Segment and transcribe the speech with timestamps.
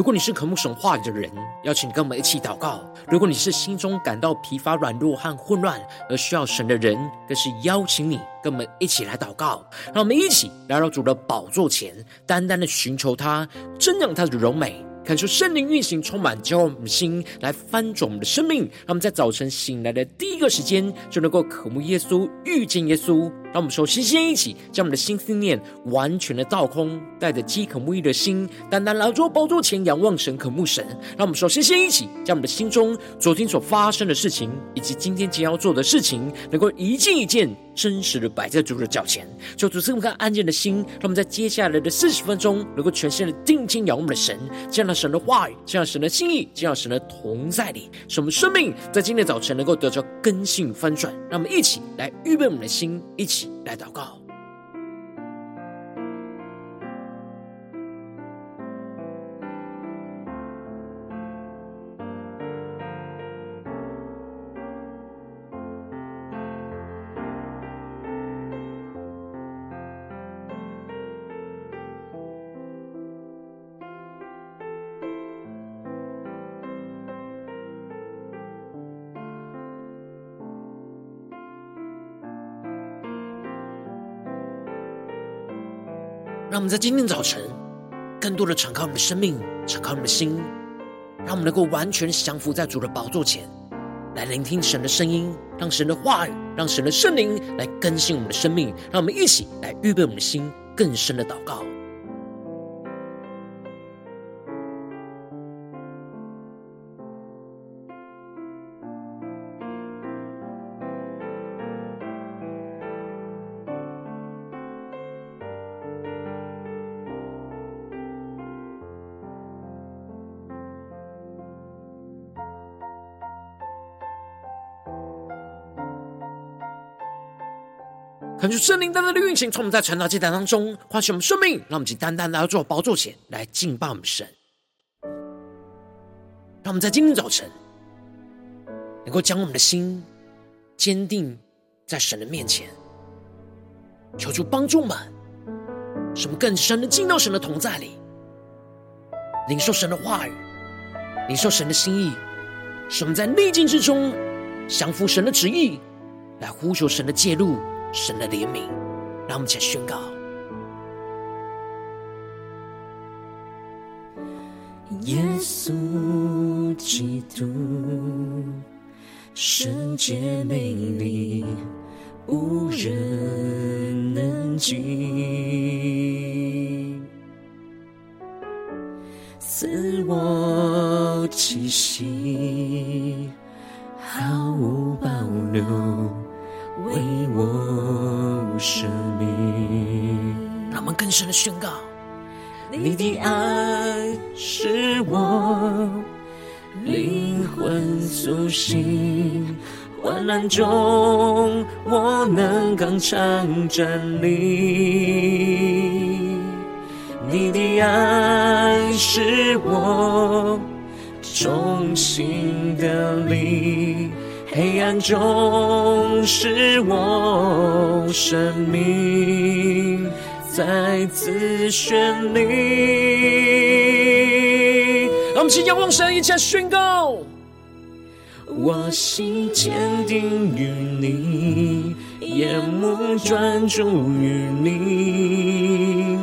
[0.00, 1.30] 如果你是渴慕神话语的人，
[1.62, 5.78] 邀请你跟我们一起祷告；如果你是心中感到疲乏、软弱和混乱
[6.08, 6.96] 而需要神的人，
[7.28, 9.62] 更是邀请你跟我们一起来祷告。
[9.92, 11.94] 让我们一起来到主的宝座前，
[12.24, 13.46] 单单的寻求他，
[13.78, 14.82] 瞻仰他的荣美。
[15.04, 18.60] 感受圣灵运行，充满骄傲我们的心，来翻转我们的生命。
[18.60, 23.30] 让我们在早晨醒来的第一个时间，就能够渴慕耶稣，遇见耶稣。
[23.52, 30.86] 让我们首先先一起将我们的心思念完全的倒空，带着饥渴慕义的心，单单来到宝座前仰望神、渴慕神。
[31.16, 39.26] 让我们首先先一起将我们的心中昨天所发生的事情，以及今天将要做的事情，能够一件一件真实的摆在主的脚前，
[39.56, 40.76] 求主赐我们安静的心。
[40.76, 44.38] 让我们在接下来的四十分钟，能够全心的定睛仰望我们的神，
[44.70, 51.12] 这样的神的话语，见到神的心意，见到神的同在里，使我们生命在今天早晨能够得到根性翻转。
[51.28, 53.39] 让我们一起来预备我们的心，一起。
[53.64, 54.19] 来祷告。
[86.50, 87.40] 让我们在今天早晨，
[88.20, 90.36] 更多的敞开我们的生命，敞开我们的心，
[91.18, 93.48] 让我们能够完全降服在主的宝座前，
[94.16, 98.74] 来聆听神的声音，让神的话语，让神的圣灵来更新我们的生命。
[98.90, 101.62] 让我们一起来预备我们的心，更深的祷告。
[128.50, 134.26] 恳求圣灵单单的运行，从我们在传道祭坛当中唤醒我们生命，让我们请单单来到主宝座前来敬拜我们神。
[136.64, 137.48] 让我们在今天早晨
[139.04, 140.02] 能够将我们的心
[140.76, 141.38] 坚定
[141.86, 142.68] 在神的面前，
[144.18, 144.98] 求主帮助我们，
[146.16, 147.92] 使我们更深的进到神的同在里，
[149.48, 150.32] 领受神的话语，
[151.28, 152.12] 领受神的心意，
[152.88, 154.12] 使我们在逆境之中
[154.66, 155.78] 降服神的旨意，
[156.40, 157.56] 来呼求神的介入。
[157.92, 158.68] 神的怜悯，
[159.28, 159.96] 让我们一起宣告：
[165.02, 167.46] 耶稣基督，
[169.34, 171.44] 圣洁美丽，
[172.26, 174.76] 无人能及，
[179.40, 183.30] 赐我气息，
[183.98, 185.08] 毫无保
[185.52, 186.19] 留。
[186.86, 186.94] 为
[187.34, 190.34] 我生命，
[190.70, 191.68] 让我们更深的宣告：
[192.70, 195.88] 你的爱是我
[196.84, 199.56] 灵魂苏醒，
[200.02, 204.28] 患难中我能刚强站立。
[207.30, 210.58] 你的爱是我
[211.22, 213.79] 重新得力。
[214.52, 220.10] 黑暗中，使我生命
[220.50, 222.40] 再次绚丽。
[225.34, 227.16] 让我们请仰望神，一起来宣告：
[228.48, 229.72] 我心坚
[230.08, 230.68] 定于
[230.98, 236.18] 你，眼目专注于你，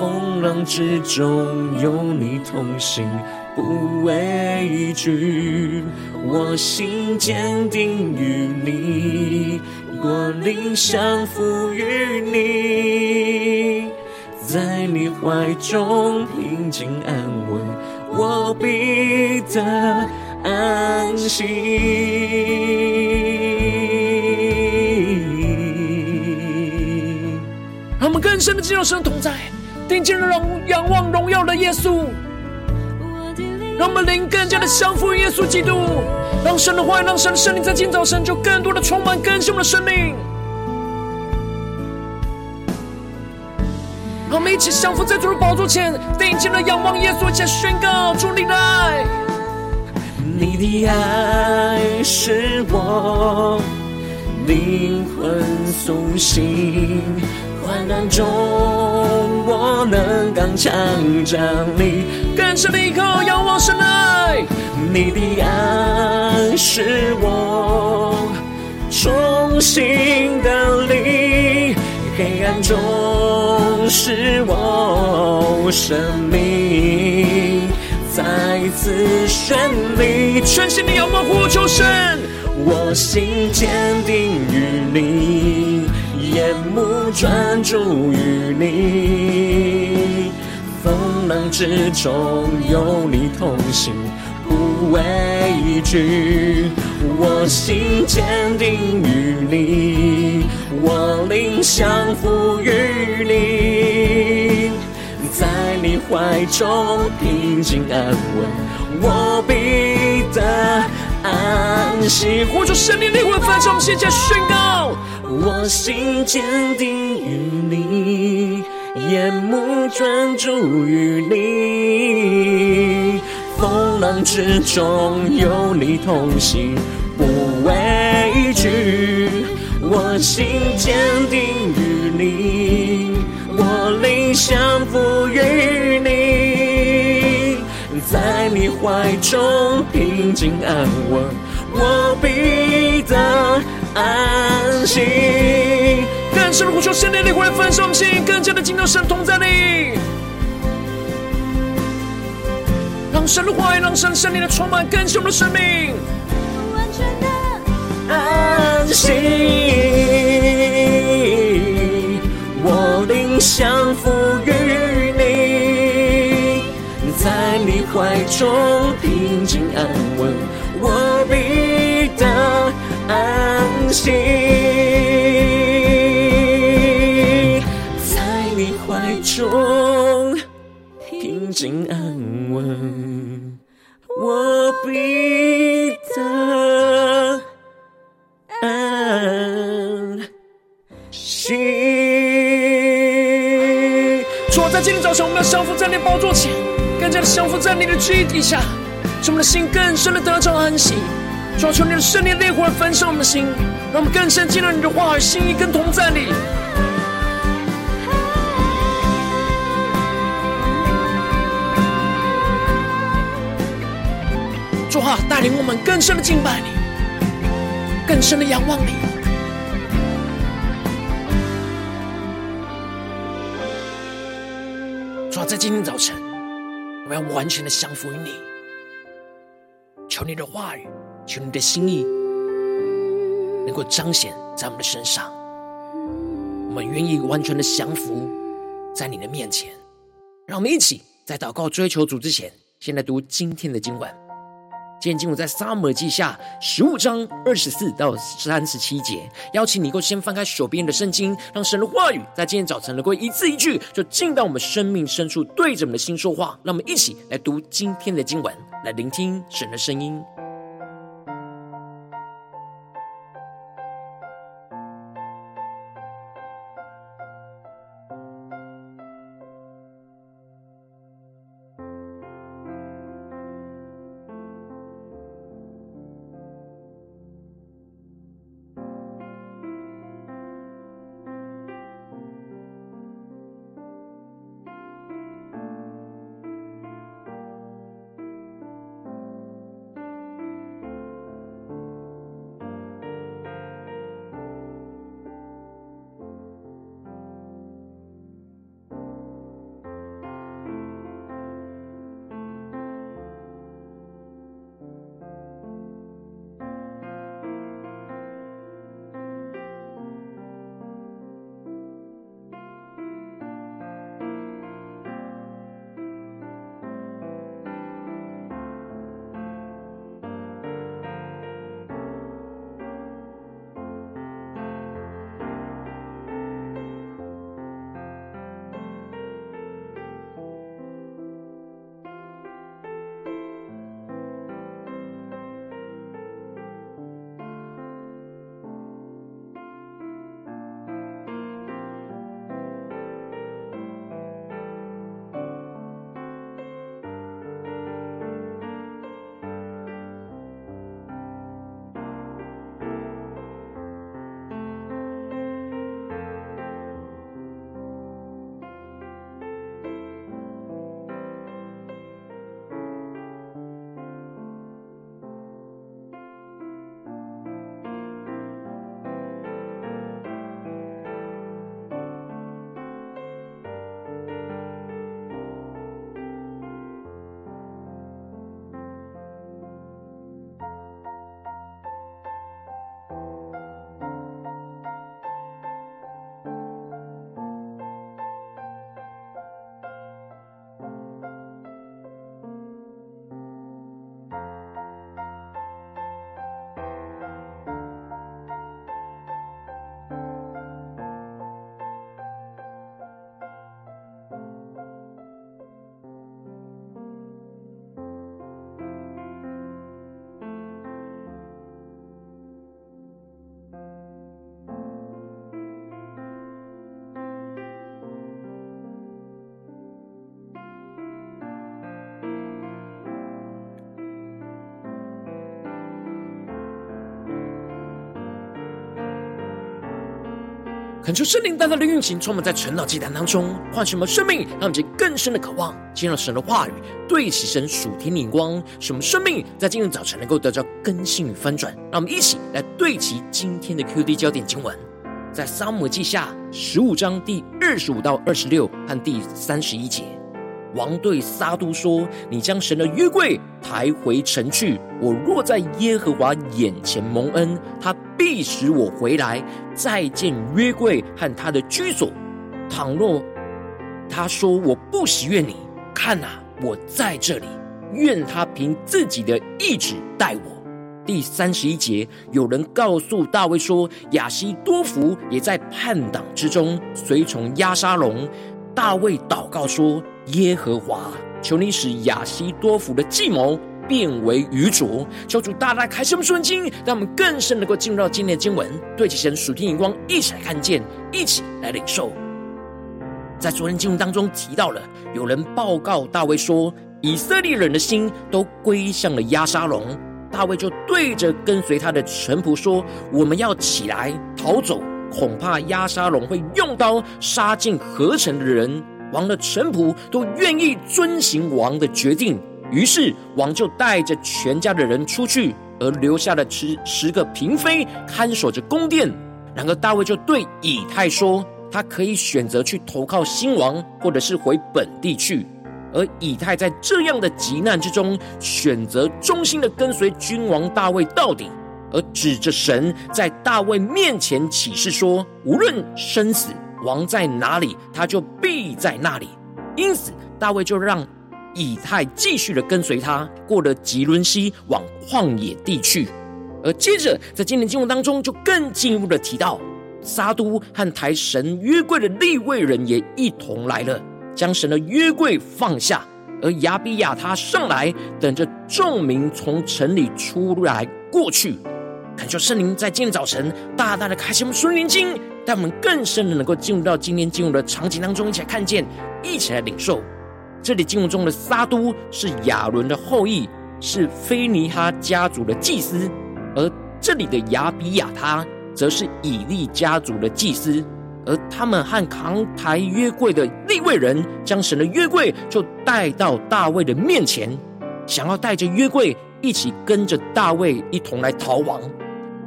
[0.00, 3.06] 风浪之中有你同行。
[3.54, 5.84] 不畏惧，
[6.24, 9.60] 我心坚定于你，
[10.02, 13.90] 我灵降服于你，
[14.46, 17.14] 在你怀中平静安
[17.50, 17.60] 稳，
[18.16, 19.62] 我必得
[20.42, 21.44] 安息。
[27.98, 29.34] 让我们更深的进入神同在，
[29.90, 30.28] 定睛的
[30.68, 32.06] 仰望荣耀的耶稣。
[33.76, 35.74] 让我们灵更加的降服耶稣基督，
[36.44, 40.14] 让神的话语，让神的圣灵在今早晨就更多的充满更新我们的生命。
[44.28, 49.04] 让我们一起降服在主的宝座前，定睛的仰望耶稣，一起宣告主你的爱。
[50.38, 53.60] 你的爱使我
[54.46, 57.02] 灵魂苏醒。
[57.70, 58.26] 患难中，
[59.46, 60.72] 我能刚强
[61.24, 61.40] 站
[61.78, 62.02] 立。
[62.36, 64.44] 更深的依靠，仰望神爱，
[64.92, 68.28] 你的爱是我
[68.90, 71.76] 重新得力，
[72.18, 72.76] 黑暗中
[73.88, 75.96] 是我生
[76.28, 77.68] 命
[78.12, 78.24] 再
[78.74, 79.54] 次绚
[79.96, 80.40] 丽。
[80.40, 81.86] 全心的仰望呼求神，
[82.64, 83.70] 我心坚
[84.04, 85.69] 定于你。
[86.40, 88.16] 眼目专注于
[88.58, 90.32] 你，
[90.82, 93.92] 风浪之中有你同行，
[94.48, 95.02] 不畏
[95.84, 96.70] 惧。
[97.18, 98.24] 我心坚
[98.56, 100.46] 定于你，
[100.80, 102.72] 我灵相服于
[103.22, 104.70] 你，
[105.30, 105.46] 在
[105.82, 108.16] 你怀中平静安稳，
[109.02, 109.52] 我必
[110.34, 110.40] 得
[111.22, 112.44] 安息。
[112.44, 114.96] 呼求圣灵的灵焚烧，我们现在宣告。
[115.42, 116.42] 我心坚
[116.76, 118.64] 定于你，
[119.08, 123.20] 眼目专注于你，
[123.56, 126.74] 风浪之中有你同行，
[127.16, 127.24] 不
[127.64, 129.30] 畏惧。
[129.82, 130.46] 我心
[130.76, 130.98] 坚
[131.30, 131.40] 定
[131.76, 133.16] 于你，
[133.56, 133.62] 我
[134.02, 135.79] 灵降服于你，在你
[138.82, 141.22] 怀中平静安稳，
[141.72, 143.16] 我必得
[143.94, 149.98] 安息，更深的呼求，圣灵的灵焚烧我们心，更加的进入神同在里，
[153.12, 155.94] 让神的话语，让神圣灵的充满更新我们的生命，
[156.74, 157.26] 完全的
[158.14, 159.10] 安息。
[162.62, 164.10] 我灵降服
[168.30, 168.48] 中
[169.02, 169.86] 平静安
[170.16, 170.32] 稳，
[170.80, 172.24] 我必得
[173.08, 174.12] 安息，
[177.98, 178.14] 在
[178.56, 180.38] 你怀中
[181.10, 181.98] 平静安
[182.52, 183.58] 稳，
[184.18, 187.42] 我必得
[188.60, 190.20] 安
[191.10, 191.56] 息。
[194.50, 196.52] 主，在今天早晨，我们要降服在你的宝座前，
[197.20, 198.60] 的降服在你的旨意底下，
[199.22, 200.94] 使我们的心更深的得着安息。
[201.58, 203.44] 求求你的圣灵烈火焚烧我们的心，
[203.92, 206.32] 让我们更深进入你的话语、心意跟同在里。
[214.88, 216.70] 主啊，带领我们更深的敬拜你，
[218.08, 218.94] 更深的仰望你。
[225.30, 226.16] 主啊，在今天早晨，
[227.10, 228.34] 我要完全的降服于你，
[230.08, 230.86] 求你的话语。
[231.26, 232.02] 求你的心意
[233.66, 235.32] 能够彰显在我们的身上，
[236.68, 238.28] 我们愿意完全的降服
[238.94, 239.70] 在你的面前。
[240.46, 244.19] 让我们一起在祷告追求主之前，先来读今天的经文。
[245.00, 249.26] 今天经文在撒母耳记下十五章二十四到三十七节。
[249.54, 256.58] 邀请你能够先翻开手边的圣经，让神的话语在今天早晨能够一字一句就进到我们生命深处，对着我们的心说话。
[256.62, 260.22] 让我们一起来读今天的经文，来聆听神的声音。
[431.02, 436.72] 恳求圣灵大大的运行，充满在晨祷祭坛当中，唤醒我们生命，让我们更深的渴望，进入神的话语，
[437.08, 441.74] 对齐神属天的眼光，使我们生命在今日早晨能够得到更新与翻转。
[441.90, 444.78] 让我们一起来对齐今天的 QD 焦点经文，
[445.32, 450.19] 在撒母记下十五章第二十五到二十六和第三十一节。
[450.74, 454.78] 王对撒督说：“你将神的约柜抬回城去。
[455.00, 459.42] 我若在耶和华眼前蒙恩，他必使我回来，
[459.74, 462.10] 再见约柜和他的居所。
[462.68, 463.20] 倘若
[464.08, 465.56] 他说我不喜悦你，
[465.92, 466.28] 看哪，
[466.62, 467.46] 我在这里，
[467.92, 470.62] 愿他凭自己的意志待我。”
[471.04, 478.28] 第三十一节，有人告诉大卫说：“亚希多弗也在叛党之中，随从押沙龙。”
[478.72, 480.00] 大卫祷告说。
[480.26, 481.10] 耶和华，
[481.42, 483.58] 求你使亚希多弗的计谋
[483.88, 485.06] 变为愚拙。
[485.26, 492.12] 求主大大开启我们属灵经，让我们更深能够进入到今天的经文，对齐神属天眼光，一起来看见，一起来领受。
[493.38, 494.80] 在昨天经文当中提到了，
[495.14, 499.82] 有人报告大卫说，以色列人的心都归向了押沙龙。
[500.30, 508.80] 大卫就对着跟随他的臣仆说：“我们要起来逃走，恐怕押沙龙会用刀杀尽合城的人。”
[509.12, 512.40] 王的臣仆都愿意遵行王的决定，
[512.70, 519.12] 于是王就带着全家的人出去，而留下了十十个嫔妃看守着宫殿。
[519.54, 525.46] 然后大卫就对以太说，他可以选择去投靠新王，或者是回本地去。
[525.92, 531.50] 而以太在这样的急难之中，选择忠心的跟随君王大卫到底，
[531.92, 536.52] 而指着神在大卫面前起誓说，无论生死。
[536.84, 539.28] 王在哪里，他就必在那里。
[539.76, 541.06] 因此，大卫就让
[541.54, 546.08] 以太继续的跟随他，过了吉伦西，往旷野地去。
[546.62, 549.58] 而接着，在今天经文当中，就更进一步的提到，
[550.02, 554.00] 撒都和台神约柜的立位人也一同来了，
[554.34, 556.04] 将神的约柜放下。
[556.42, 561.58] 而亚比亚他上来，等着众民从城里出来过去。
[562.16, 565.18] 恳求圣灵在今天早晨大大的开启我们属灵经，
[565.50, 568.86] 让我们更深的能够进入到今天进入的场景当中，一起来看见，
[569.20, 570.00] 一起来领受。
[570.62, 573.48] 这里进入中的撒都是亚伦的后裔，
[573.80, 576.08] 是非尼哈家族的祭司；
[576.54, 580.84] 而这里的亚比亚他则是以利家族的祭司。
[581.26, 587.50] 而他们和扛抬约柜的利未人，将神的约柜就带到大卫的面前，
[588.06, 591.80] 想要带着约柜一起跟着大卫一同来逃亡。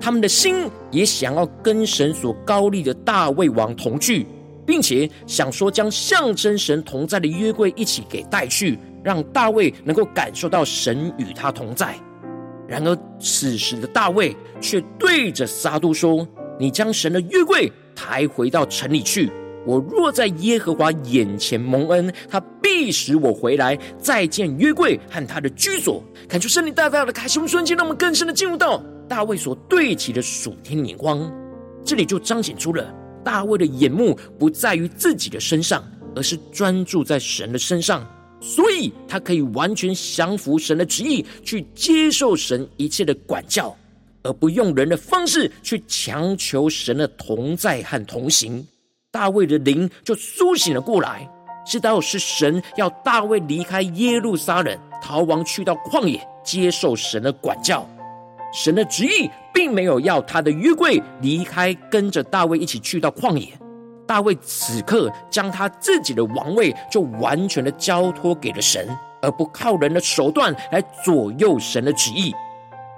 [0.03, 4.27] 他们的心也想要跟神所高立的大卫王同去，
[4.65, 11.95] 并且想说将象征神同在的约柜一起给带去，让大卫能够感受到神与他同在。
[12.67, 16.27] 然而此时的大卫却对着撒督说
[16.59, 19.31] ：“你将神的约柜抬回到城里去。
[19.65, 28.83] 我若在耶和华眼前蒙恩，他必使我回来，再见约柜和他的居所。”看出圣灵大大的开胸瞬间，让我们更深的进入到。
[29.13, 31.31] 大卫所对齐的属天眼光，
[31.85, 32.91] 这里就彰显出了
[33.23, 35.83] 大卫的眼目不在于自己的身上，
[36.15, 38.03] 而是专注在神的身上，
[38.41, 43.77] 所以他可以完全降服神的旨意，去接受神一切的管教，
[44.23, 48.65] 而不用人的方式去强求神的同在和同行。
[49.11, 51.29] 大卫的灵就苏醒了过来，
[51.67, 57.87] 知道是神要大卫离开耶路撒冷，逃亡去到旷野，接受神的管教。
[58.53, 63.47] 神的旨意并没有要他的约柜离开，跟着大卫一起去到旷野。
[64.05, 68.87] 大卫此刻将他自己的王位就完全的交托给了神，
[69.21, 72.33] 而不靠人的手段来左右神的旨意。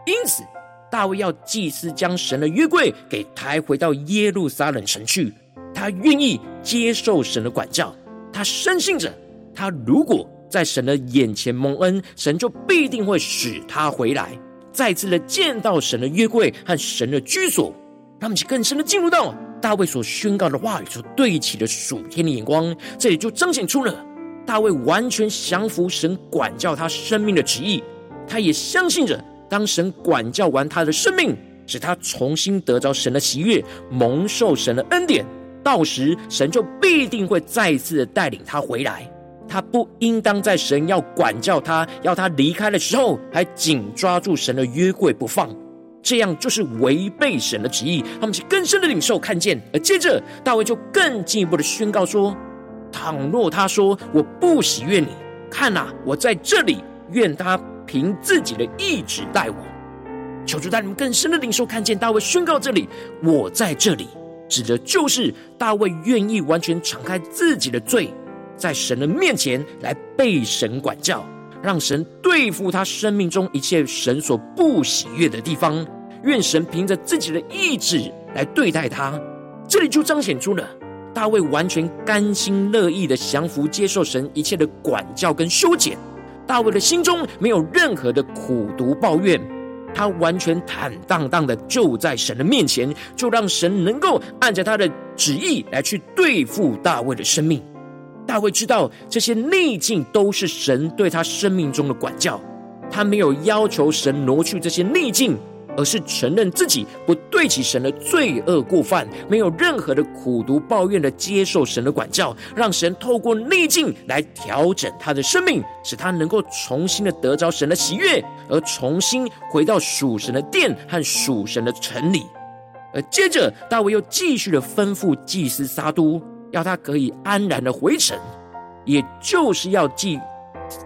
[0.05, 0.43] 因此，
[0.91, 5.33] 大卫要祭司将神的约柜给抬回到耶路撒冷城去。
[5.73, 7.93] 他愿意接受神的管教，
[8.33, 9.13] 他深信着，
[9.53, 14.29] 他如果在神的眼前蒙恩，神就必定会使他回来。
[14.75, 17.73] 再次的见到神的约柜和神的居所，
[18.19, 22.75] 他们就更深的进入到大卫所宣告的话语所对齐的属天的眼光。
[22.99, 24.05] 这里就彰显出了
[24.45, 27.81] 大卫完全降服神管教他生命的旨意。
[28.27, 31.33] 他也相信着，当神管教完他的生命，
[31.65, 35.25] 使他重新得着神的喜悦，蒙受神的恩典，
[35.63, 39.09] 到时神就必定会再次的带领他回来。
[39.47, 45.49] 他不应当在神要管教他、要他离开的时候，还紧抓住神的约柜不放，
[46.01, 48.03] 这样就是违背神的旨意。
[48.19, 52.35] 他们是更深的领受看见，而接着大卫就更进一步的宣告说
[52.91, 55.07] ：“倘若他说我不喜悦你，
[55.49, 59.55] 看呐，我在这里，愿他凭自己的意志待我。”
[60.45, 62.87] 求主带你们更深的领受看见大卫宣告这里
[63.23, 64.07] ：“我在这里，
[64.47, 68.13] 指的就是大卫愿意完全敞开自己的罪，
[68.55, 71.25] 在神的面前来被神管教，
[71.61, 75.85] 让神对付他生命中一切神所不喜悦的地方。
[76.23, 79.19] 愿神凭着自己的意志来对待他。
[79.67, 80.67] 这里就彰显出了
[81.13, 85.97] 大卫完全甘心乐意的降服接受神一切的管教跟修剪。
[86.47, 89.39] 大卫的心中没有任何的苦毒抱怨，
[89.93, 97.61] 他完全坦荡荡的就在神的面前，就让神能够按着他的旨意来去对付大卫的生命。
[98.25, 102.39] 大卫知道这些逆境都是神对他生命中的管教，
[102.89, 105.37] 他没有要求神挪去这些逆境。
[105.77, 122.25] 而是承认自己不对起神的罪恶过犯，没有任何的苦毒抱怨的接受神的管教，让神透过逆境来调整他的生命，使他能够重新的得着神的喜悦，而重新回到属神的殿和属神的城里。
[122.93, 126.21] 而接着大卫又继续的吩咐祭司撒督，
[126.55, 128.17] 要他可以安然的回城，
[128.85, 130.17] 也就是要祭。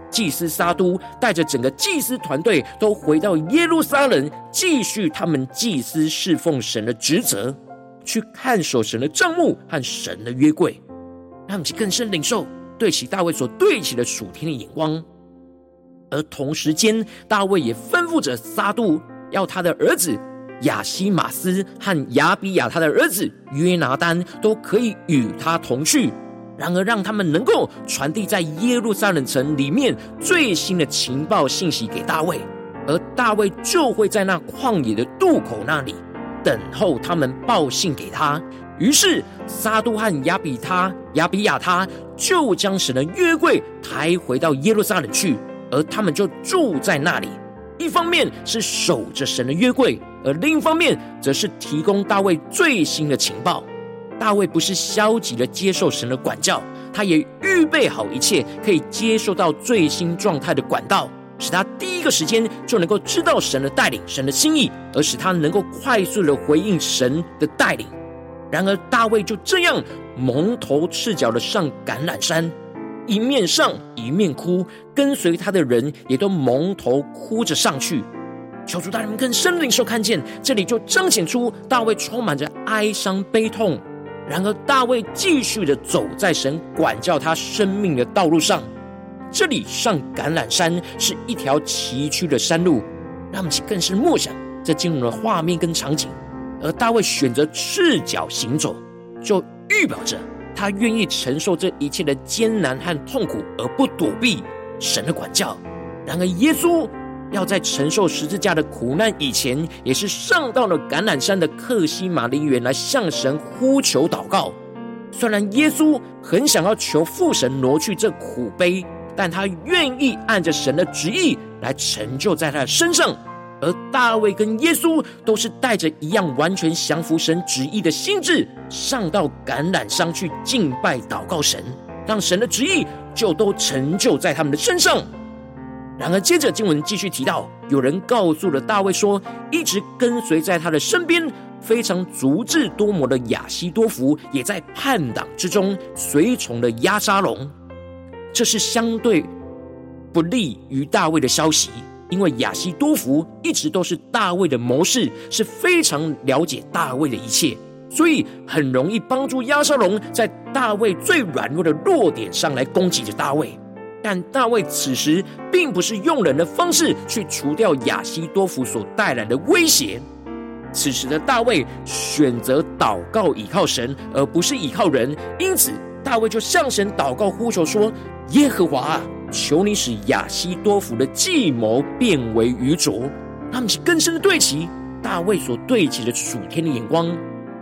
[0.10, 7.56] 祭司撒督带着整个祭司团队都回到耶路撒冷，继续他们祭司侍奉神的职责，
[8.04, 10.82] 去看守神的帐幕和神的约柜，
[11.48, 12.48] 让其更深领受
[12.80, 15.02] 对齐大卫所对齐的属天的眼光。
[16.10, 20.18] 而同时间，大卫也吩咐着撒督，要他的儿子
[20.62, 26.12] 亚希马斯和亚比亚他的儿子约拿单都可以与他同去。
[26.58, 32.38] 然而，让他们能够传递在耶路撒冷城里面最新的情报信息给大卫，
[32.86, 35.96] 而大卫就会在那旷野的渡口那里
[36.44, 38.42] 等候他们报信给他。
[38.78, 45.38] 于是，撒督和亚比他、亚比亚他就将神的约柜抬回到耶路撒冷去，
[45.72, 47.30] 而他们就住在那里。
[47.80, 53.64] 一方面是守着神的约柜，而另一方面则是提供大卫最新的情报。
[54.20, 56.62] 大卫不是消极的接受神的管教，
[56.92, 67.88] 他也预备好一切可以接受到最新状态的管道，使他第一个时间就能够知道神的带领、神的心意，而使他能够快速的回应神的带领。
[68.52, 69.82] 然而，大卫就这样
[70.18, 72.52] 蒙头赤脚的上橄榄山，
[73.10, 74.64] 一面上一面哭，
[74.96, 78.04] 跟随他的人也都蒙头哭着上去。
[78.68, 83.80] 求主大人们更深领受看见，这里就彰显出大卫充满着哀伤悲痛。
[84.30, 88.62] 然而，大卫继续的走在神管教他生命的道路上。
[89.32, 92.84] 这里上橄榄山是一条崎岖的山路，
[93.32, 94.32] 让我们更是默想
[94.64, 96.12] 这进入了画面跟场景。
[96.62, 98.76] 而大卫选择赤脚行走，
[99.24, 100.16] 就预表着
[100.56, 104.44] 他愿意承受这一切的艰难和痛苦，而不躲避
[104.80, 105.58] 神的管教。
[106.06, 106.88] 然而，耶稣。
[107.32, 114.52] 要在承受十字架的苦难以前，也是上到了橄榄山的克西马林园来向神呼求祷告。
[115.12, 118.84] 虽然耶稣很想要求父神挪去这苦杯，
[119.16, 123.16] 但他愿意按着神的旨意来成就在他的身上。
[123.62, 131.64] 而大卫跟耶稣都是带着一样完全降服神旨意的心志，上到橄榄山去敬拜祷告神，
[132.08, 135.04] 让神的旨意就都成就在他们的身上。
[135.98, 147.52] 然而，接着经文继续提到，有人告诉了大卫说，一直跟随在他的身边、非常足智多谋的亚希多弗，也在叛党之中随从了押沙龙。
[148.32, 149.26] 这是相对
[150.14, 151.70] 不利于大卫的消息，
[152.10, 157.56] 因为亚西多弗一直都是大卫的谋士，是非常了解大卫的一切，
[157.90, 163.58] 所以很容易帮助押沙龙在大卫最软弱的弱点上来攻击着大卫。
[164.02, 170.02] 但大卫此时并不是用人的方式去除掉亚西多弗所带来的威胁。
[170.72, 175.16] 此时的大卫选择祷告倚靠神，而不是倚靠人。
[175.38, 177.92] 因此，大卫就向神祷告呼求说
[178.32, 183.10] ：“耶和华啊，求你使亚希多弗的计谋变为愚拙。”
[183.52, 184.70] 他们是更深的对齐
[185.02, 187.16] 大卫所对齐的属天的眼光。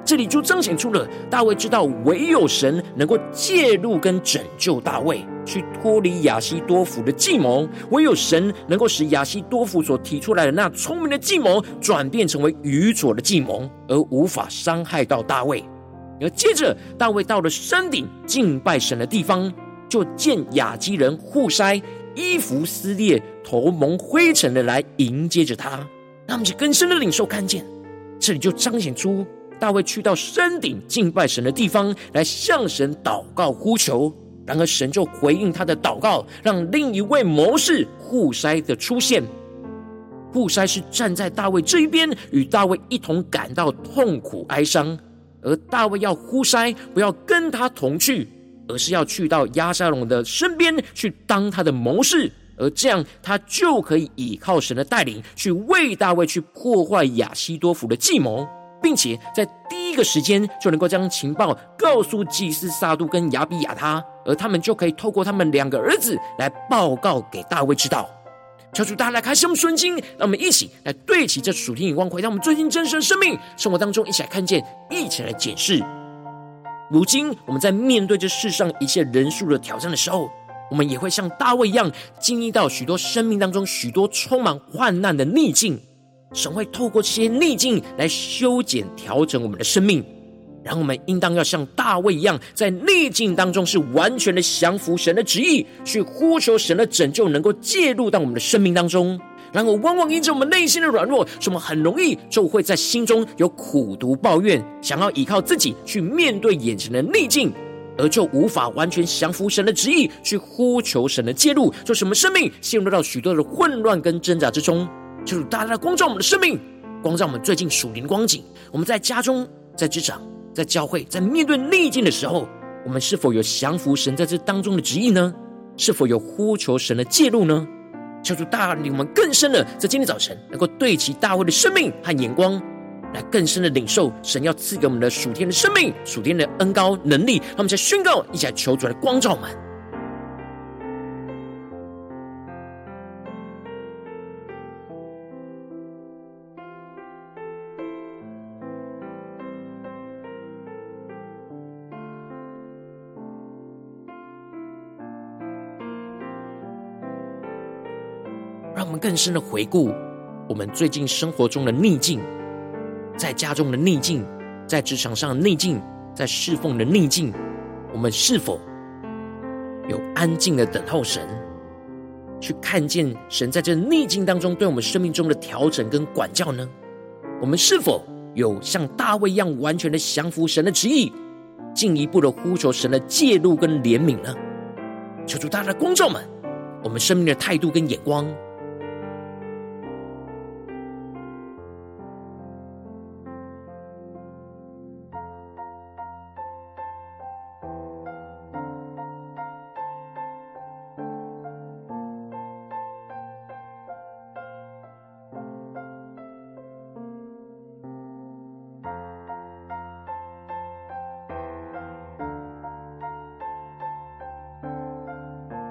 [0.04, 15.62] 这里就彰显出了大卫知道，唯有神能够介入跟拯救大卫，去脱离亚希多弗的计谋；唯有神能够使亚希多弗所提出来的那聪明的计谋，转变成为愚拙的计谋，而无法伤害到大卫。
[16.19, 19.53] 而接着，大卫到了山顶敬拜神的地方，
[19.88, 21.82] 就见亚基人户筛
[22.15, 25.88] 衣服撕裂、头蒙灰尘的来迎接着他。
[26.25, 27.65] 那么，就更深的领受看见，
[28.19, 29.25] 这里就彰显出。
[29.60, 34.13] 大卫去到山顶敬拜神的地方，来向神祷告呼求。
[34.45, 39.21] 然而神就回应他的祷告，让另一位谋士户筛的出现。
[40.32, 44.97] 户筛是站在大卫这一边，与大卫一同感到痛苦哀伤。
[45.47, 48.27] 而大卫要呼塞，不要跟他同去，
[48.67, 58.45] 而是要去到押沙龙的身边去当他的谋士，而这样他就可以依靠神的带领，去为大卫去破坏亚希多弗的计谋，
[58.83, 68.10] 并且在第一个时间就能够将情报告诉祭司撒督跟亚比亚他，而他们就可以透过他们两个儿子来报告给大卫知道。
[68.78, 75.84] 求主大家来开启我们顺经，让我们一起来对齐这属天眼光，回到我们最近真实的生命生活当中，一起来看见，一起来检视。
[76.92, 80.30] 如今我们在面对这世上一切人数的挑战的时候，
[80.70, 85.82] 我们也会像大卫一样，经历到许多生命当中许多充满患难的逆境。
[86.34, 90.06] 神会透过这些逆境来修剪、调整我们的生命。
[90.67, 99.17] 然后我们应当要像大卫一样，在逆境当中是完全的降服神的旨意，去呼求神的拯救，能够介入到我们的生命当中。
[99.53, 107.49] 然后往往因着我们内心的软弱，使我们很容易就会在心中有苦毒抱怨，想要依靠自己去面对眼前的逆境，
[107.97, 114.86] 而就无法完全降服神的旨意，去呼求神的介入，就使我们生命陷入到许多的混乱跟挣扎之中。
[115.25, 116.60] 求主大大的光照我们的生命，
[117.01, 118.43] 光照我们最近属灵光景。
[118.69, 120.37] 我们在家中，在职场。
[120.58, 122.50] 在教会，在面对逆境的时候，
[122.84, 125.32] 我们是否有降服神在这当中的旨意呢？
[125.78, 127.67] 是否有呼求神的介入呢？
[128.24, 132.60] 求主大领我们更深的，在今天早晨能够对齐大卫的生命和眼光，
[133.13, 137.38] 来更深的领受神要赐给我们的属天的生命、属天的恩高能力。
[137.50, 139.66] 让我们在宣告，一起来求主的光照我们。
[159.08, 159.89] 更深的回顾
[160.50, 162.20] 我们最近生活中的逆境，
[163.15, 164.22] 在家中的逆境，
[164.67, 165.82] 在职场上的逆境，
[166.13, 167.34] 在侍奉的逆境，
[167.93, 168.60] 我们是否
[169.88, 171.26] 有安静的等候神，
[172.41, 176.67] 去看见神在这逆境当中对我们生命中的调整跟管教呢？
[177.41, 178.04] 我们是否
[178.36, 181.13] 有像大卫一样完全的降服神的旨意，
[181.74, 184.36] 进一步的呼求神的介入跟怜悯呢？
[185.26, 186.22] 求主大家的光照们，
[186.84, 188.28] 我们生命的态度跟眼光。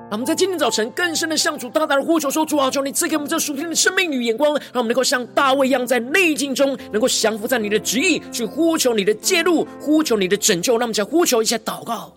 [0.08, 12.12] 我们在今天早晨更深的向主大胆的呼求说：“主啊，求你赐给我们这属天的生命与眼光，让我们能够像大卫一样，在逆境中能够降服在你的旨意，去呼求你的介入，呼求你的拯救。”让我们再呼求一下祷告。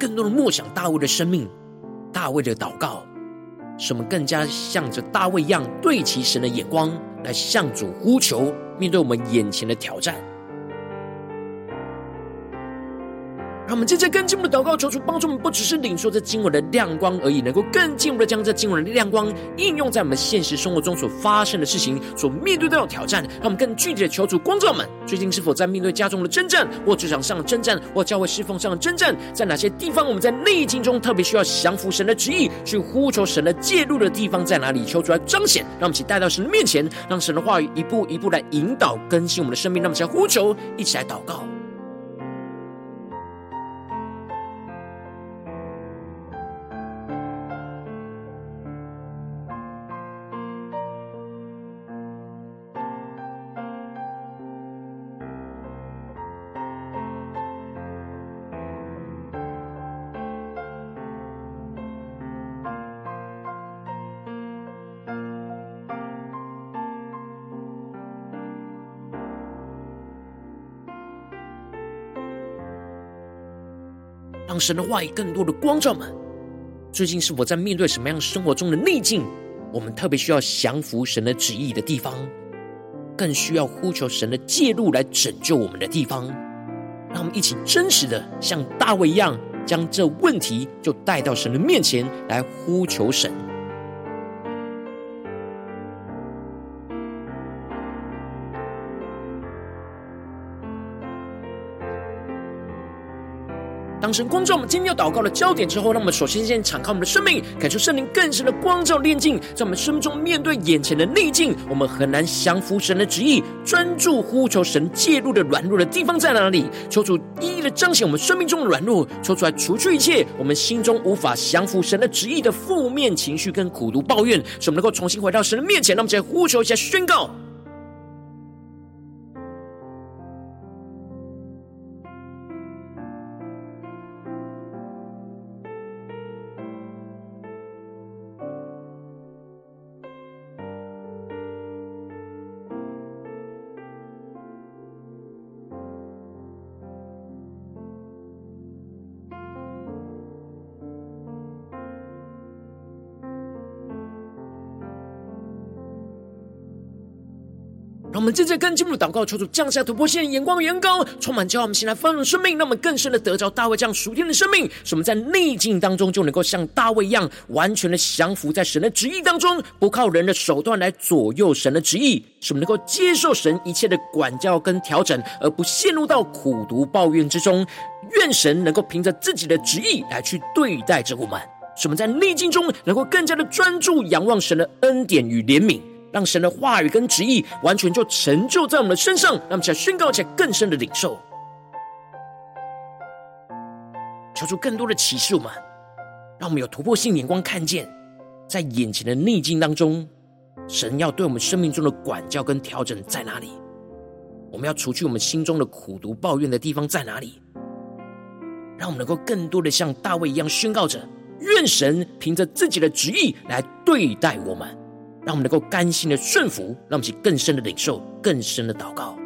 [0.00, 1.46] 更多的默想大卫的生命，
[2.10, 3.04] 大卫的祷告，
[3.76, 6.90] 使我们更加向着大卫一样，对齐神的眼光，
[7.22, 10.14] 来向主呼求，面对我们眼前的挑战。
[13.70, 23.22] 让我们接着更进一步的祷告，求主帮助我们，不只是领受这经文的亮光而已，能够更进一步的将这经文的亮光应用在我们现实生活中所发生的事情、所面对到的挑战。
[23.34, 34.84] 让我们更具体的求主光照我们，最近是否在面对家中的征战，或职场上的征战，或教会侍奉上的征战，在哪些地方我们在逆境中特别需要降服神的旨意，去呼求神的介入的地方在哪里？
[34.84, 39.80] 求主来彰显，让我们一起带到神的面前，让神的话语一步一步来引导更新我们的生命。
[39.80, 41.44] 让我们一起来呼求，一起来祷告。
[74.60, 76.14] 神的话语更多的光照们。
[76.92, 79.24] 最近是否在面对什么样生活中的逆境？
[79.72, 82.14] 我们特别需要降服神的旨意的地方，
[83.16, 86.28] 更需要呼求神的介入来拯救我们的地方。
[87.08, 93.32] 让我们一起真实的像大卫一样，将这问题就带到神的面前来呼求神。
[104.00, 116.64] 当神光照我们今天要祷告的焦点之后，让我们首先先敞开我们的生命，感受圣灵更深的光照炼净，在我们生命中面对眼前的逆境，我们很难降服神的旨意，专注呼求神介入的软弱的地方在哪里？
[116.88, 125.94] 求主一一的彰显我们生命中的软弱，求出来除去一切我们心中无法降服神的旨意的负面情绪跟苦毒抱怨，使我们能够重新回到神的面前。
[125.94, 127.28] 让我们再呼求一下，宣告。
[158.30, 177.66] 们正在跟进步的祷告，求主降下突破线眼光，远高，充满骄傲我们现在丰盛生命，让我们更深的得着大卫这样属天的生命，使我们在逆境当中就能够像大卫一样，完全的降服在神的旨意当中，不靠人的手段来左右神的旨意，使我们能够接受神一切的管教跟调整，而不陷入到苦毒抱怨之中。
[178.18, 181.40] 愿神能够凭着自己的旨意来去对待着我们，
[181.76, 185.80] 使我们在逆境中能够更加的专注仰望神的恩典与怜悯。
[186.12, 191.18] 让神的话语跟旨意完全就成就在我们的身上，让我们起来宣告，起来更深的领受，
[194.34, 195.52] 求出更多的启示我们，
[196.38, 197.88] 让我们有突破性眼光，看见
[198.48, 200.08] 在眼前的逆境当中，
[200.66, 203.50] 神要对我们生命中的管教跟调整在哪里？
[204.50, 207.40] 我们要除去我们心中的苦毒抱怨的地方在哪里？
[208.76, 210.98] 让我们能够更多的像大卫一样宣告着：
[211.38, 214.79] 愿神凭着自己的旨意来对待我们。
[215.24, 219.19] 让我们能够甘心的顺服，让我们去更深的领受，更深的祷告。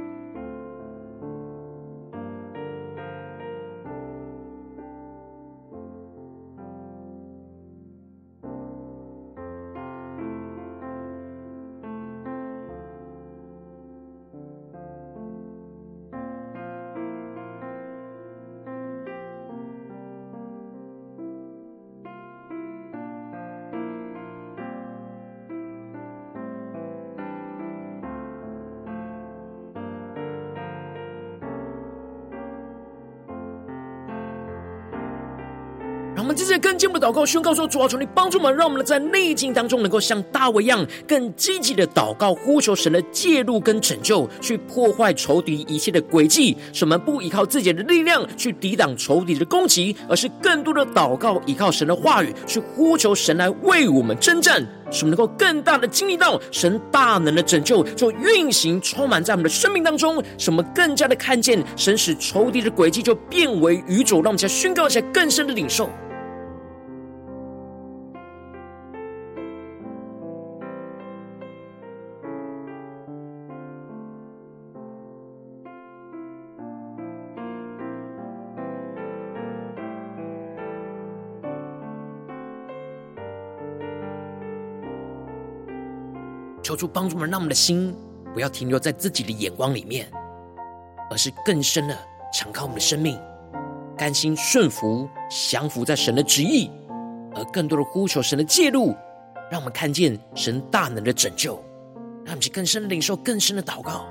[36.64, 46.56] 更进一步的祷告，宣告说：“主啊，求你帮助我们，让我们在逆境当中能够像大卫一样，更积极的祷告，呼求神的介入跟拯救，去破坏仇敌一切的诡计。
[46.72, 54.66] 使我们不依靠自己的力量去抵挡仇敌的攻击，而是更多的祷告，依靠神的话语去呼求神来为我们征战。
[54.90, 60.22] 使我们能够更大的经历到神大能的拯救，就运行充满在我们的生命当中。
[60.38, 65.90] 使我们更加的看见神使仇敌的诡计就变为愚拙，让我们再宣告一下更深的领受。”
[86.74, 87.94] 求主帮助我们，让我们的心
[88.32, 90.10] 不要停留在自己的眼光里面，
[91.08, 91.96] 而是更深的
[92.32, 93.16] 敞开我们的生命，
[93.96, 96.70] 甘心顺服、降服在神的旨意，
[97.34, 98.94] 而更多的呼求神的介入，
[99.50, 101.54] 让我们看见神大能的拯救，
[102.24, 104.04] 让我们去更深的领受、更深的祷告。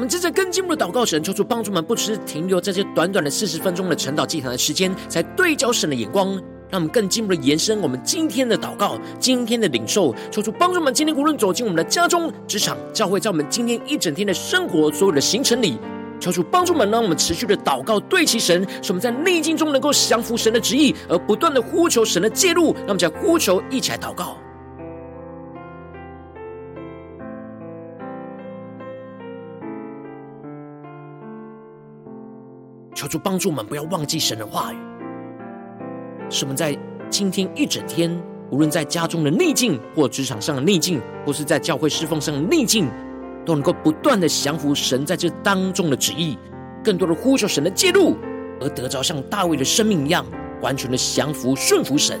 [0.00, 6.28] 我们接着更进一步的祷告神，求主帮助我们，不只是停留在这短短的四十分钟的晨祷祭坛的时间，才对焦神的眼光。
[6.70, 15.78] 让我们更进一步的延伸我们今天的祷告，今天的领受，求主帮助我们今天无论走进我们的家中、职场、教会，在我们今天一整天的生活所有的行程里，
[16.18, 22.72] 求主帮助我们，让我们持续的祷告对齐神，使我们在逆境中能够降服神的旨意，而不断的呼求神的介入。
[22.72, 24.38] 让我们在呼求一起来祷告。
[33.10, 34.76] 主帮助我们，不要忘记神的话语。
[36.30, 36.78] 使我们在
[37.10, 38.08] 今天一整天，
[38.52, 42.88] 无论在家中的逆境，或职场上的逆境，或是在教会侍奉上的逆境，
[43.44, 46.38] 都能够不断的降服神在这当中的旨意，
[46.84, 48.16] 更多的呼求神的介入，
[48.60, 50.24] 而得着像大卫的生命一样，
[50.62, 52.20] 完全的降服顺服神。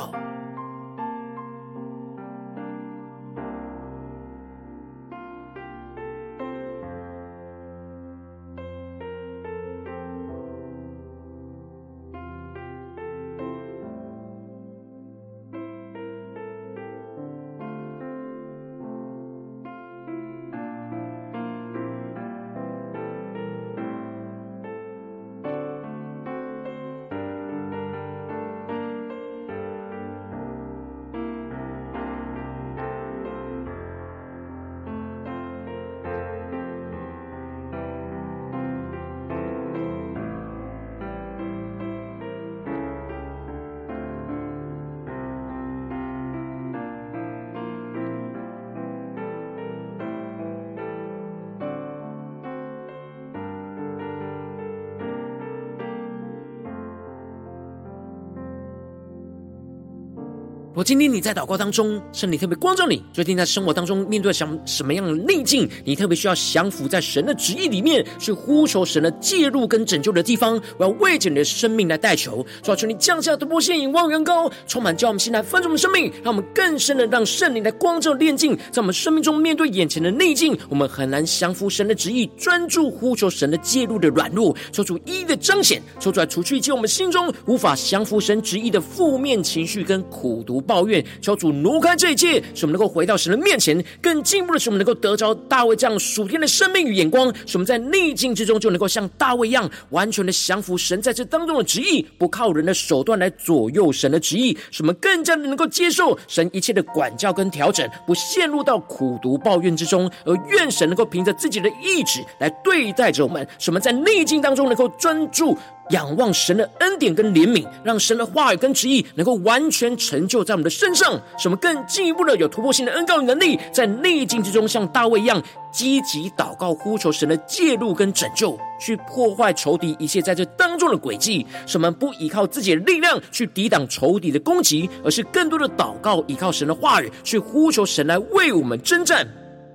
[60.73, 63.03] 我今天你在祷告当中，圣灵特别光照你。
[63.11, 70.55] 最近在生活当中面对什什么样的逆境，你特别需要降服在神的旨意里面，去呼求神的介入跟拯救的地方。
[70.77, 90.60] 我要为着你的生命来代求，求求你降下突破线，引望远高，充满叫我们心来分盛我们生命，让我们更深的让圣灵来光照炼境，在我们生命中面对眼前的逆境，我们很难降服神的旨意，专注呼求神的介入的软弱，抽出一一的彰显，抽出来除去一切我们心中无法降服神旨意的负面情绪跟苦毒。
[90.61, 93.83] 抱怨，求主挪开这一切，使我们能够回到神的面前。
[94.01, 110.09] 更进一步的是，我们能够得着大卫这样属天的生命与眼光，使我们在逆境之中就能够像大卫一样，完全的降服神在这当中的旨意，不靠人的手段来左右神的旨意，使我们更加的能够接受神一切的管教跟调整，不陷入到苦毒抱怨之中。
[110.25, 115.57] 而愿神能够凭着自己的意志来对待着我们，使我们在逆境当中能够专注。
[115.89, 131.45] 仰望神的恩典跟怜悯，让神的话语跟旨意能够完全成就在我们的身上，使我们更进一步的有突破性的恩膏与能力，在逆境之中像大卫一样积极祷告，呼求神的介入跟拯救，去破坏仇敌一切在这当中的诡计。
[131.65, 139.27] 使我们不依靠自己的力量去抵挡仇敌的攻击，而是更多的祷告，依靠神的话语去呼求神来为我们征战。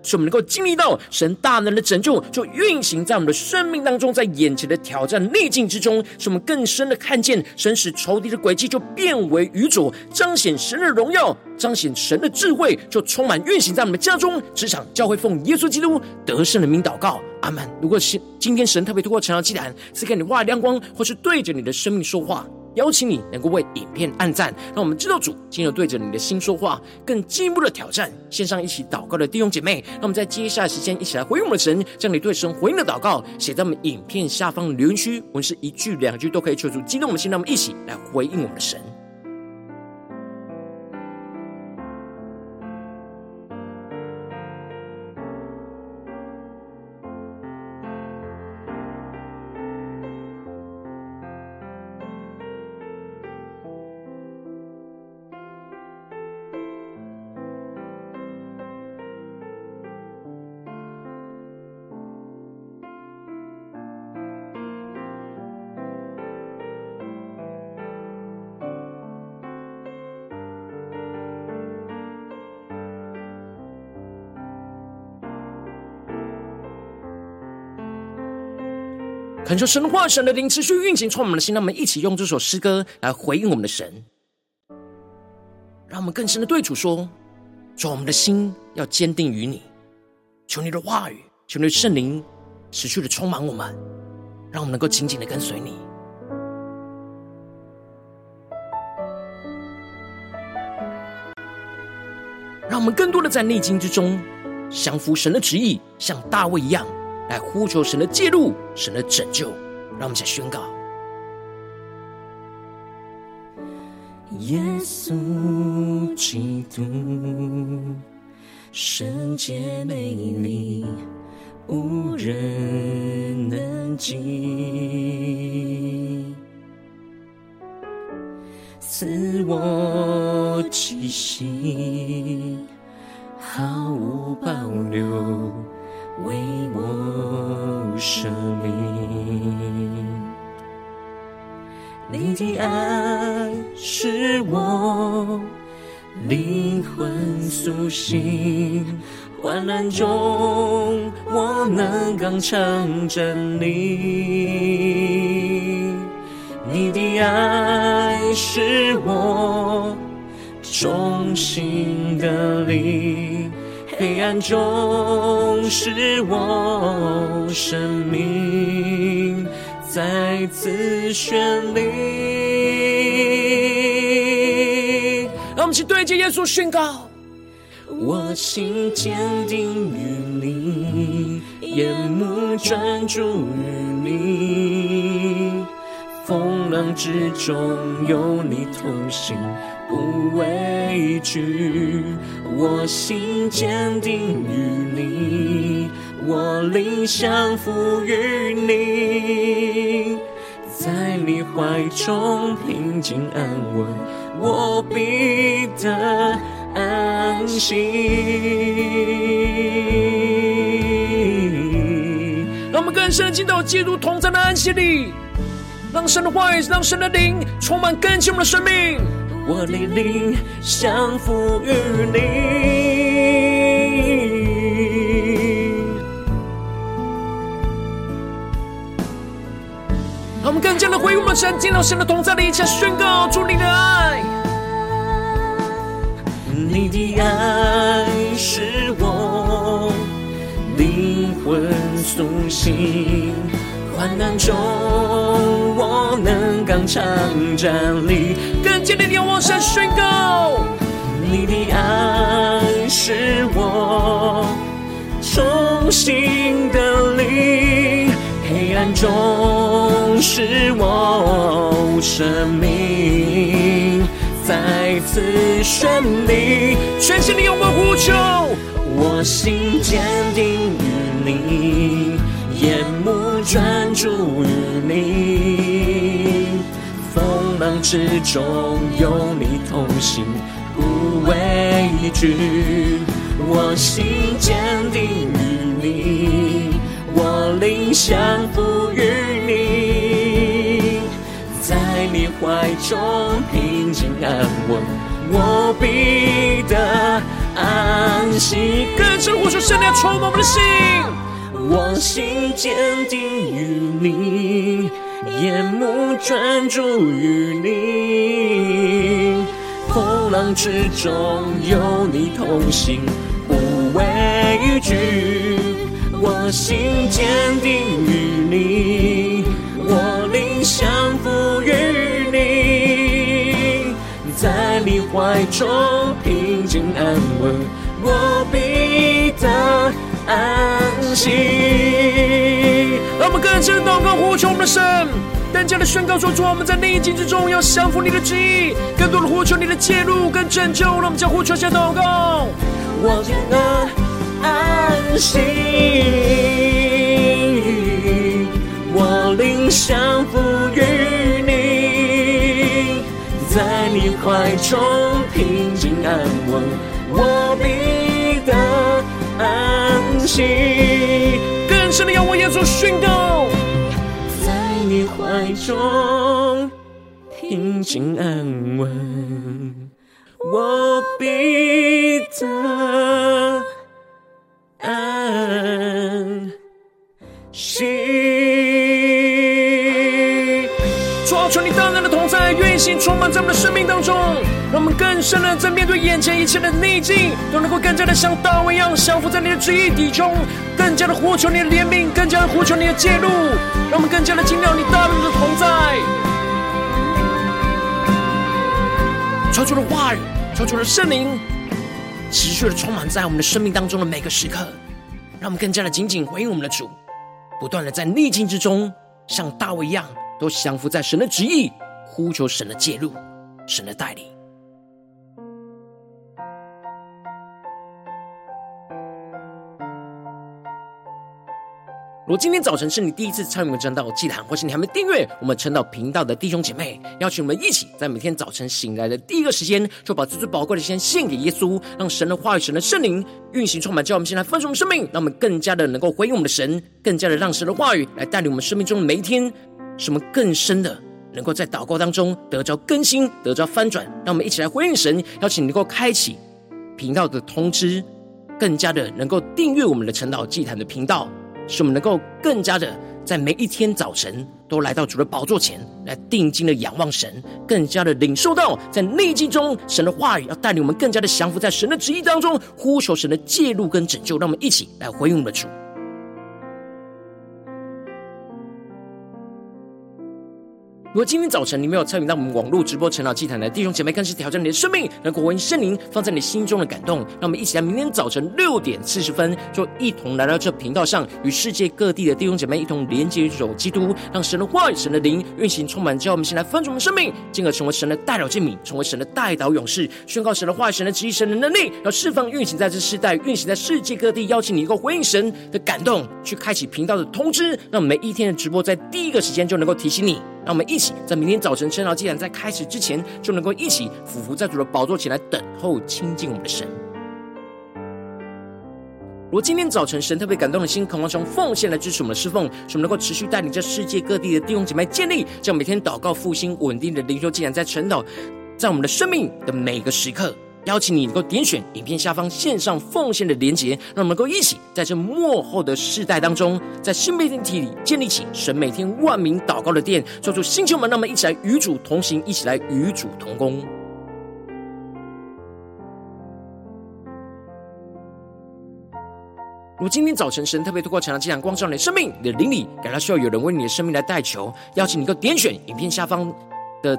[0.06, 17.68] 使我们能够经历到神大能的拯救，就运行在我们的生命当中，在眼前的挑战逆境之中，使我们更深的看见神使仇敌的诡计就变为愚拙，彰显神的荣耀，彰显神的智慧，就充满运行在我们的家中、职场、教会，奉耶稣基督得胜的名祷告，阿门。
[17.82, 22.46] 如果是今天神特别透过晨祷祭坛赐给你话语亮光，或是对着你的生命说话。
[22.76, 28.10] 邀请你能够为影片按赞，让我们知道主今日对着你的心说话，更进一步的挑战。
[28.30, 38.80] 线上一起祷告的弟兄姐妹，让我们在接下来时间一起来回应我们的神，将你对神回应的祷告写在我们影片下方的留言区，我们是一句两句都可以求助激动我们心，让我们一起来回应我们的神。
[79.46, 81.54] 恳求神的话、神的灵持续运行，充满我们的心。
[81.54, 84.04] 让我们一起用这首诗歌来回应我们的神，
[85.86, 87.08] 让我们更深的对主说：
[87.76, 89.62] 主，我们的心要坚定于你。
[90.48, 92.24] 求你的话语，求你的圣灵
[92.72, 93.72] 持续的充满我们，
[94.50, 95.76] 让我们能够紧紧的跟随你。
[102.68, 104.20] 让我们更多的在逆境之中
[104.68, 106.84] 降服神的旨意，像大卫一样。
[107.28, 109.50] 来呼求神的介入，神的拯救，
[109.98, 110.60] 让我们再宣告：
[114.38, 116.84] 耶稣基督，
[118.70, 120.86] 圣洁美丽，
[121.66, 124.76] 无人能及，
[128.78, 132.58] 赐我气息，
[133.38, 134.52] 毫无保
[134.90, 135.52] 留。
[136.24, 136.34] 为
[136.72, 138.30] 我舍
[138.62, 138.72] 命，
[142.10, 145.40] 你的爱是我
[146.26, 148.86] 灵魂苏醒，
[149.42, 153.66] 患难中我能刚强站立，
[156.72, 159.94] 你的爱是我
[160.62, 163.35] 衷心的灵。
[163.98, 169.48] 黑暗中，是我生命
[169.88, 171.82] 再次绚丽。
[175.56, 177.08] 让我们一起对着耶稣宣告：
[177.88, 179.16] 我心坚
[179.48, 183.70] 定于你，眼目专注于
[184.04, 185.64] 你，
[186.26, 189.34] 风浪之中有你同行。
[189.88, 192.04] 不畏惧，
[192.56, 194.56] 我心坚定于
[194.94, 195.90] 你，
[196.26, 200.18] 我灵降服于你，
[200.76, 203.86] 在你怀中平静安稳，
[204.40, 206.38] 我必得
[206.74, 207.76] 安息。
[212.72, 215.14] 让我们更深的进到基督同在的安息里，
[215.92, 218.98] 让神的话语，让神的灵充满更新我们的生命。
[219.48, 221.70] 我的灵降服于
[222.12, 222.18] 你，
[230.42, 234.20] 让我们更加的回应我们神，见到神的同在里，一起宣告主你的爱。
[236.52, 239.92] 你的爱使我
[240.76, 243.32] 灵魂苏醒。
[243.96, 244.54] 患难中，
[245.76, 247.04] 我能刚强
[247.56, 248.36] 站立。
[248.64, 250.64] 更坚定地往上宣告，
[251.22, 254.46] 你的爱使我
[255.20, 258.10] 重新的力。
[258.48, 264.06] 黑暗中，使我生命
[264.44, 265.20] 再次
[265.62, 266.76] 绚丽。
[267.00, 268.12] 全心地用我们呼求，
[268.94, 270.00] 我心坚
[270.34, 270.44] 定
[270.78, 270.80] 于
[271.24, 272.15] 你。
[273.46, 274.48] 专注于
[274.84, 276.48] 你，
[277.14, 280.24] 风浪之中有你同行，
[280.74, 283.00] 不畏惧。
[283.46, 284.04] 我心
[284.40, 284.56] 坚
[284.90, 285.36] 定于
[285.80, 286.80] 你，
[287.14, 288.18] 我灵降
[288.52, 289.12] 服于
[289.46, 290.98] 你，
[291.62, 291.76] 在
[292.12, 294.82] 你怀中平静安稳，
[295.30, 297.22] 我必得
[297.54, 298.88] 安息。
[298.98, 300.60] 更深呼求圣灵充满我们的心。
[301.68, 302.72] 我心坚
[303.08, 303.18] 定
[303.52, 304.88] 于你，
[305.42, 309.44] 眼目专注于你，
[309.88, 313.00] 风浪之中有你同行，
[313.48, 313.54] 不
[313.98, 314.04] 畏
[314.80, 314.94] 惧。
[316.20, 316.76] 我心
[317.10, 317.26] 坚
[317.60, 317.72] 定
[318.06, 319.44] 于你，
[319.78, 321.72] 我灵降服于
[322.30, 323.92] 你，
[324.36, 325.68] 在你怀中
[326.22, 327.54] 平静安稳，
[328.02, 329.46] 我必得。
[330.26, 331.30] 安息。
[333.18, 335.08] 让我们更深祷告，呼求我们的神，
[335.52, 340.84] 更加的宣告说：主，我们在逆境之中要降服你的旨意，更多的呼求你的介入跟拯救。
[340.84, 342.48] 让我们将呼求先祷告。
[343.02, 343.56] 我的
[344.42, 345.38] 安息，
[348.92, 350.38] 我灵降服
[350.74, 350.80] 于
[351.46, 353.02] 你，
[353.48, 354.78] 在你怀中
[355.32, 356.20] 平静安
[356.50, 356.62] 稳，
[357.10, 357.45] 我。
[360.26, 360.42] 安息，
[361.68, 363.46] 更深的要我耶稣宣告，
[364.44, 364.52] 在
[364.84, 366.68] 你怀中
[367.38, 369.88] 平静安稳，
[370.52, 373.62] 我必得
[374.80, 376.50] 安
[377.52, 377.84] 息。
[381.28, 384.12] 主啊，求你大能的同在运行充满在我们的生命当中，
[384.76, 390.36] 让我们更深的在面对眼前一切的逆境，都能够更加的像大卫一样降服在你的旨意底中，
[390.76, 393.26] 更加的呼求你的怜悯，更加的呼求你的介入，
[393.90, 395.96] 让我们更加的经历你大能的同在。
[399.50, 400.18] 求主的话语，
[400.54, 401.40] 求主的圣灵，
[402.30, 404.58] 持续的充满在我们的生命当中的每个时刻，
[405.40, 406.90] 让我们更加的紧紧回应我们的主，
[407.58, 408.92] 不断的在逆境之中，
[409.26, 410.04] 像大卫一样，
[410.38, 411.72] 都降服在神的旨意，
[412.04, 413.10] 呼求神的介入，
[413.66, 414.35] 神的带领。
[422.26, 439.44] 如果今天早晨是你第一次参与我们晨祷祭坛，或是你还没订阅我们晨祷频道的弟兄姐妹，邀请我们一起在每天早晨醒来的第一个时间，就把最最宝贵的时间献给耶稣，让神的话语、神的圣灵运行充满，叫我们先来丰盛生命，让我们更加的能够回应我们的神，更加的让神的话语来带领我们生命中的每一天，
[439.96, 441.00] 使我们更深的
[441.32, 444.04] 能够在祷告当中得着更新，得着翻转。
[444.24, 446.36] 让我们一起来回应神，邀请你能够开启
[446.96, 448.02] 频道的通知，
[448.58, 451.28] 更加的能够订阅我们的晨祷祭坛的频道。
[451.66, 452.94] 使我们能够更加的
[453.24, 464.38] 在每一天早晨都来到主的宝座前来定睛的仰望神，更加的领受到在内境中神的话语要带领我们更加的降服在神的旨意当中，呼求神的介入跟拯救。
[464.38, 465.66] 让我们一起来回应我们的主。
[471.16, 477.20] 如果今天早晨你没有参与到我们网络直播晨祷祭坛的弟兄姐妹，更是挑战你的生命，能够回应圣灵放在你心中的感动。
[477.20, 494.48] 让我们一起来，明天早晨六点四十分，就一同来到这频道上，与世界各地的弟兄姐妹一同连接主基督，让神的话语、神的灵运行充满，叫我们先来分盛我们生命，进而成为神的代祷器皿，成为神的代祷勇士，宣告神的话语、神的旨意、神的能力，要释放运行在这世代，运行在世界各地。
[494.48, 500.38] 邀请你能够回应神的感动，去开启频道的通知，让每一天的直播在第一个时间就能够提醒你。
[500.66, 506.88] 让我们一起在明天早晨晨祷既然在开始之前，就能够一起俯伏在主的宝座前来等候亲近我们的神。
[509.44, 518.24] 如果今天早晨神特别感动的心，渴望从奉献来支持我们的侍奉，使我们能够持续带领着世界各地的弟兄姐妹建立，将每天祷告复兴稳定的灵修竟然在晨祷，
[518.76, 520.52] 在我们的生命的每个时刻。
[520.86, 533.84] 邀请你能够点选影片下方线上奉献的连结，让我们能够一起在这幕后的世代当中，在新媒体里建立起神每天万名祷告的殿，做出星球们，让我们一起来与主同行，一起来与主同工。
[539.98, 546.54] 如果今天早晨，神特别透过晨祷祭坛光照你的生命，你的灵里感到需要有人为你的生命来代求，邀请你能够点选影片下方
[547.02, 547.18] 的。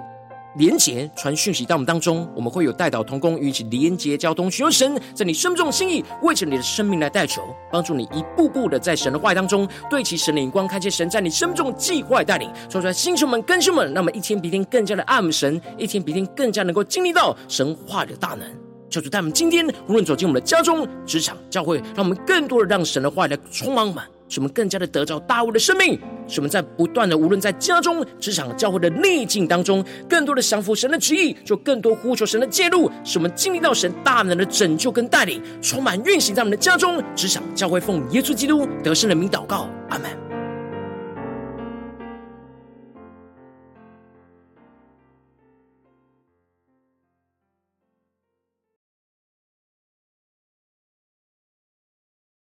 [0.58, 12.52] 连结传讯息到我们当中，我们会有代祷同工与一起连结交通，寻求神在你生命中的心意，为着你的生命来代求，帮助你一步步的在神的话当中对齐神的眼光，看见神在你生命中的计划带领。
[12.70, 18.48] 说出来，弟兄们、更新们，让我们一天比一天更加的爱慕神，一天比一天更加能够经历到神话的大能。
[18.90, 24.06] 求主带我们今天无论走进我们的家中、职场、教会，让我们更多的让神的话语来充满满。
[24.30, 40.27] 使我们更加的得着大卫的生命，使我们在不断的无论在家中、职场、教会的逆境当中，更多的降服神的旨意，就更多呼求神的介入，使我们经历到神大能的拯救跟带领，充满运行在我们的家中、职场、教会，奉耶稣基督得胜的名祷告，阿门。